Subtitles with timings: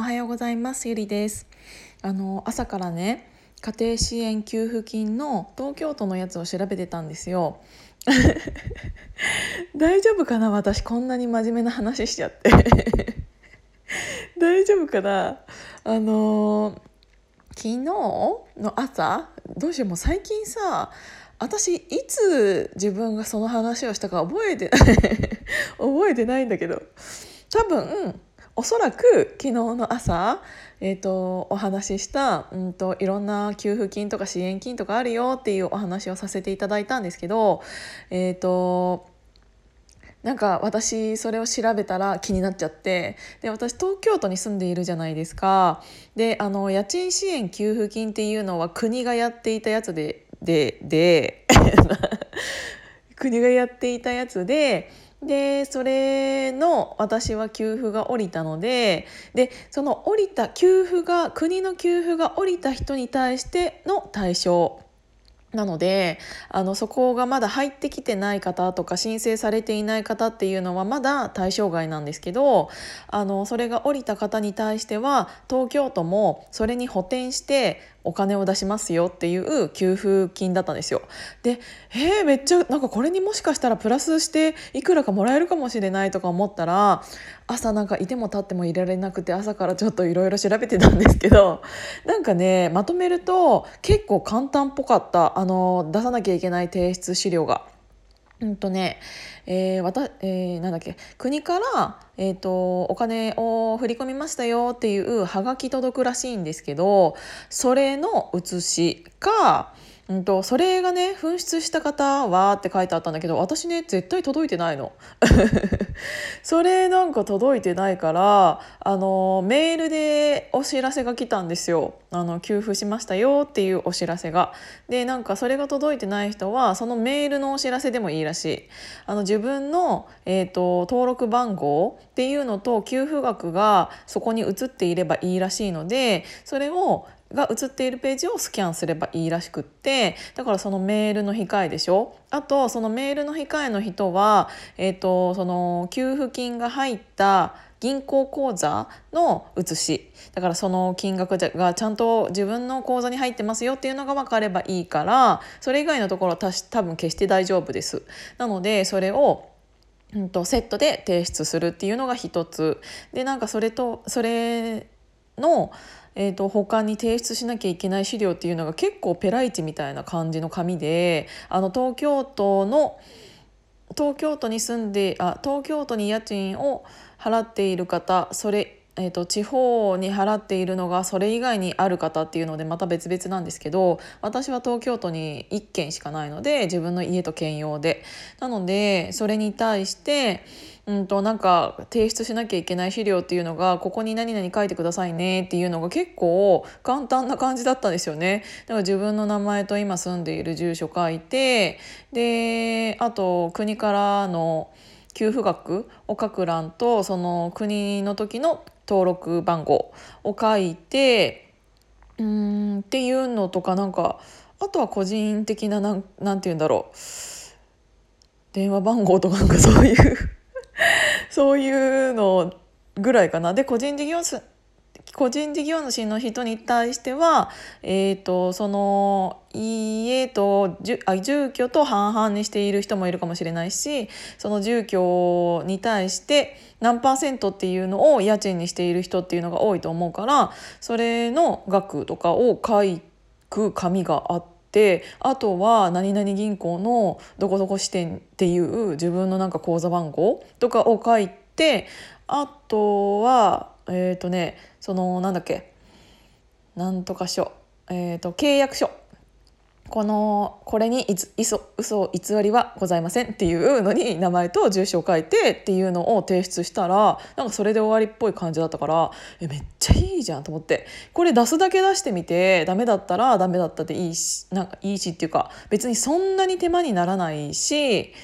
[0.00, 0.88] おはようございます。
[0.88, 1.46] ゆりです。
[2.00, 7.58] あの朝からね家庭支援給付金の東京都のやつを調べてたんですよ。
[9.76, 10.50] 大丈夫かな？
[10.50, 12.50] 私こんなに真面目な話しちゃって。
[14.40, 15.42] 大丈夫かな？
[15.84, 16.80] あの
[17.50, 18.40] 昨日の
[18.76, 20.90] 朝どうしようもう最近さ
[21.38, 24.70] 私いつ自分がその話をしたか覚えて
[25.76, 26.80] 覚えてないんだけど
[27.50, 28.18] 多分
[28.60, 30.42] おそらく昨日の朝、
[30.82, 37.62] えーと、お話しした、うんと、いろんな給付金とか支援金とかあるよっていうお話をさせていただいたんですけど
[38.10, 39.08] えっ、ー、と
[40.22, 45.82] なんか私それを調べたら気になっちゃってで私東京都に住んでいるじゃないですか。
[46.14, 51.46] であの家賃支援給付金っていうのは国がやっていたやつででで
[53.16, 54.90] 国がやっていたやつで
[55.22, 64.80] でそれの私は給付が下りたのででその降りた給付が国の給付が下りた人に対しての対象
[65.52, 72.70] なのであのそこがまだ入ってきてない方とか申請されていない方っていうのはまだ対象外なんですけど
[73.08, 81.02] あのそれが降りた方に対しては東京都もそれに補填してお金を出しますよっていう給付金だったんですよ。
[81.42, 81.60] で
[81.94, 87.02] えー、めっちゃなんかこれにもしかしたらプラスしていくらかもらえるかもしれないとか思ったら
[87.46, 91.62] 朝なんかいても立ってもいられなくて朝からちょっといろいろ調べてたんですけど
[92.06, 97.69] なんかねまとめると結構簡単っぽかったあの出さなきゃいけない提出資料が。
[98.40, 98.98] うんとね、
[99.46, 107.16] えーわたえー、なんだっけ国から、えーと、お金を振り込みましたよっていうはがき届くらしいんですけど
[107.50, 109.74] それの写しか
[110.10, 114.90] うんと、それがね紛失した方はって書いてあったんだけど私ね絶対届いてないの。
[116.42, 121.94] それなんか届いてないからあのメールでお知らせが来たんですよ。
[122.10, 124.52] あの給付しましたよっていうお知らせが。
[124.88, 128.68] でなんかそれが届いてない人はそのメールのお知らせでもいいらしい。
[129.06, 142.16] あの自分の、えーと登録番号っていうのと給付額がそこに移っていればいいらしいのでそれをが映っているページをスキャンすればいいらしくってだからそのメールの控えでしょ。
[142.30, 150.10] あとそのメールの控えの人は、えーと、その給付金が入った銀行口座の写し。
[150.34, 158.02] だからその金額がちゃんと自分の口座に入ってますよっていうのが分かればいいからそれ以外のところは多分決して大丈夫です。
[158.38, 159.48] なのでそれを
[160.14, 162.80] うんとセットで提出するっていうのが一つ。
[163.12, 164.88] でなんかそれとそれ
[165.40, 165.72] の
[166.16, 172.98] えーと、他に提出しなきゃいけない資料っていうのが結構ペライチみたいな感じの紙であの東京都の
[173.96, 176.84] 東京都に住んであ東京都に家賃を
[177.18, 188.02] 払っている方それえーと、地方に払っているのがそれ以外にある方っていうのでまた別々なんですけど私は東京都に1軒しかないので自分の家と兼用で
[188.40, 190.44] なのでそれに対して
[190.86, 198.44] うんとなんか提出しなきゃいけない資料っていうのがここに何々書いてくださいねっていうのが結構簡単な感じだったんですよね。
[198.66, 201.78] だから自分の名前と今住んでいる住所書いて
[202.12, 204.70] であと国からの
[205.14, 209.92] 給付額を書く欄とその国の時の登録番号
[210.24, 211.54] を書いて
[212.18, 214.18] うんっていうのとかなんか
[214.58, 216.96] あとは個人的な何なて言うんだろう
[218.52, 220.16] 電話番号とかなんかそういう
[221.30, 222.52] そういうの
[222.96, 223.54] ぐらいかな。
[223.54, 224.22] で個人事業
[225.14, 227.50] 個人事業主の人に対しては、
[227.82, 243.00] えーと、その家とあ住居と半々にしている人もいるかもしれないしその住居に対して何パーセントっていうのを家賃にしている人っていうのが多いと思うからそれの額とかを書
[243.48, 244.50] く紙があって。
[245.18, 251.88] あとは何々銀行のどこどこ支店っていう自分のなんか口座番号とかを書いて
[252.28, 255.72] あとはえっ、ー、とねそのなんだっけ
[256.76, 257.52] なんとか書、
[257.90, 258.90] えーと、契約書。
[259.88, 269.10] このこれにいつ嘘嘘偽りはございませんっていうのに名前と住所を書いてっていうのを提出したらなんかそれで終わりっぽい感じだったから
[269.40, 270.86] えめっちゃいいじゃんと思って。
[271.12, 278.14] これ出すだけ出してみてダメだったらダメだったでいいしなんかいいしっていうか別にそんなに手間にならないし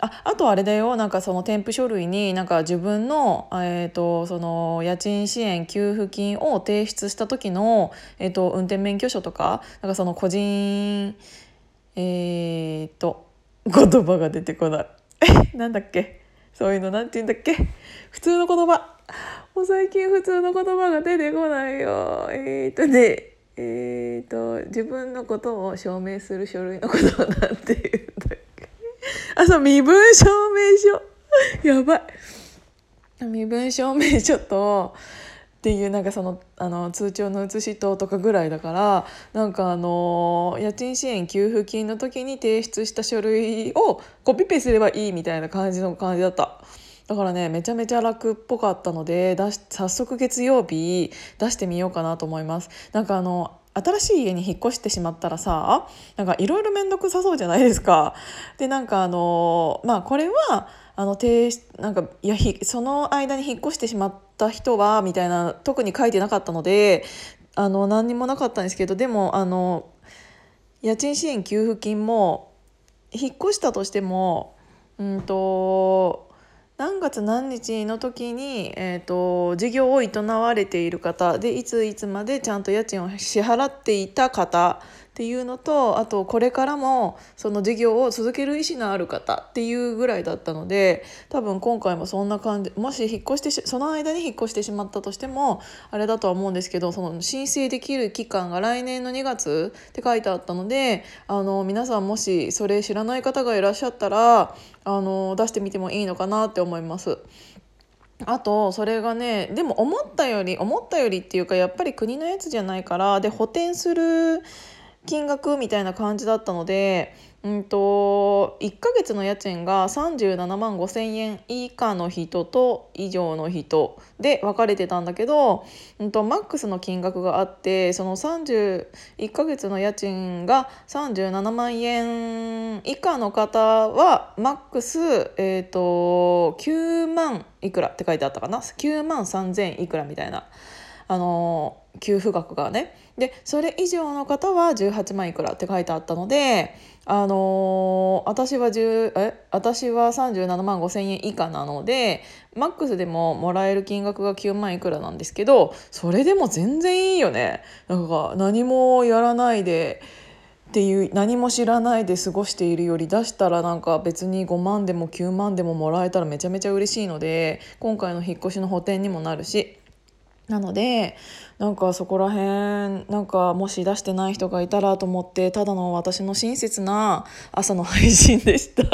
[0.00, 0.94] ああとあれだよ。
[0.96, 11.16] なんかその添付書類になんか自分の,、えーと、その家賃支援給付金を提出した時の、えーと、運転免許証とかなんかその個人
[11.96, 13.26] えっ、ー、と
[13.66, 14.86] 言葉が出てこない。
[15.56, 16.20] なんだっけ？
[16.54, 17.56] そういうのなんて言うんだっけ？
[18.10, 18.94] 普通の言葉。
[19.54, 22.28] もう最近普通の言葉が出てこないよ。
[22.30, 28.27] えー、っとねえー、っと自分のことを証明する書類のことなんて言うんだ
[29.38, 30.76] あそう身分証明
[31.62, 31.68] 書。
[31.68, 32.02] やばい。
[33.24, 34.94] 身分証明書と
[35.58, 46.60] っていうなんかそのあの通帳の写しととかぐらいだからなんかあの家賃支援給付金の時に提出した書類をコピペすればいいみたいな感じの感じだった。
[47.06, 52.70] だからねめちゃめちゃ楽っぽかったので出し早速月曜日出してみようかなと思います。
[52.92, 55.86] なんかあの新しい家に引っ越してしまったらさ
[56.16, 58.14] なんかいろいろ面倒くさそうじゃないですか。
[58.58, 67.04] でなんかあのまあこれはあの提なんかいやその間に引っ越してしまった人はみたいな特に書いてなかったので
[67.54, 69.88] あの何にもなかったんですけどでもあの
[70.82, 72.52] 家賃支援給付金も
[73.12, 74.56] 引っ越したとしても
[74.98, 76.27] うんと
[76.78, 84.80] 何月何日の時に、えーと、事業を営われている方でいついつまでちゃんと家賃を支払っていた方
[85.18, 95.60] っていうのとあとこれからもその事業を続ける意思のある方っていうぐらいだったので多分今回もそんな感じもし引っ越してその間に引っ越してしまったとしても
[95.90, 104.54] あれだとは思うんですけどその申請できる期間が来年の2月って書いてあったのであの皆さんもしそれ知らない方がいらっしゃったら
[104.84, 107.18] あの出してみてもいいのかなって思います。
[108.26, 114.42] あとそれがねでも思ったより思ったよりっていうかやっぱり国のやつじゃないからで補填する
[115.08, 125.64] 金額みたいな感じだったので、うんと、1ヶ月の家賃が37万5千円以下の人と以上の人で分かれてたんだけど、
[125.98, 133.58] うんと、マックスの金額があってその31ヶ月の家賃が37万円以下の方
[133.88, 134.98] はマックス、
[135.38, 140.46] えーと、9万いくらって書いてあったかな？9万3,000いくらみたいな。
[141.10, 142.94] あの給付額がね。
[143.18, 152.22] でそれ以上の方は18万いくらって書いてあったのであのー、私は10え私は37万5千円以下なので
[152.54, 157.62] マックスでももらえる金額が9万いくらなんですけどそれでも全然いいよね。
[157.88, 160.00] なんか何もやらないで
[160.68, 169.78] っていう何も知らないで過ごしているより出したらなんか別に5万でも9万でももらえたらめちゃめちゃ嬉しいので今回の引っ越しの補填にもなるし
[170.48, 171.16] なので
[171.58, 172.42] なんかそこら辺
[173.10, 178.82] なんかもし出してない人がいたらと思ってただの私の親切な朝の配信でした。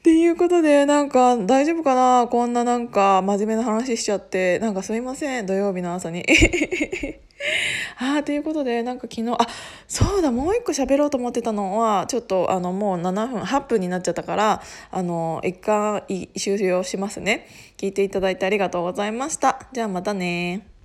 [0.00, 2.28] っていうことでなんか大丈夫かな？
[2.28, 6.24] こんななんか真面目な話しちゃってなんかすいません土曜日の朝に。
[7.98, 9.46] ああということでなんか昨日あ
[9.88, 17.46] そうだもう一個喋ろうと思ってたのはちょっとあのもう7分8分になっちゃったからあの一回終了しますね。
[17.76, 19.66] 聞いていただいてありがとうございました。
[19.72, 20.75] じゃあまたね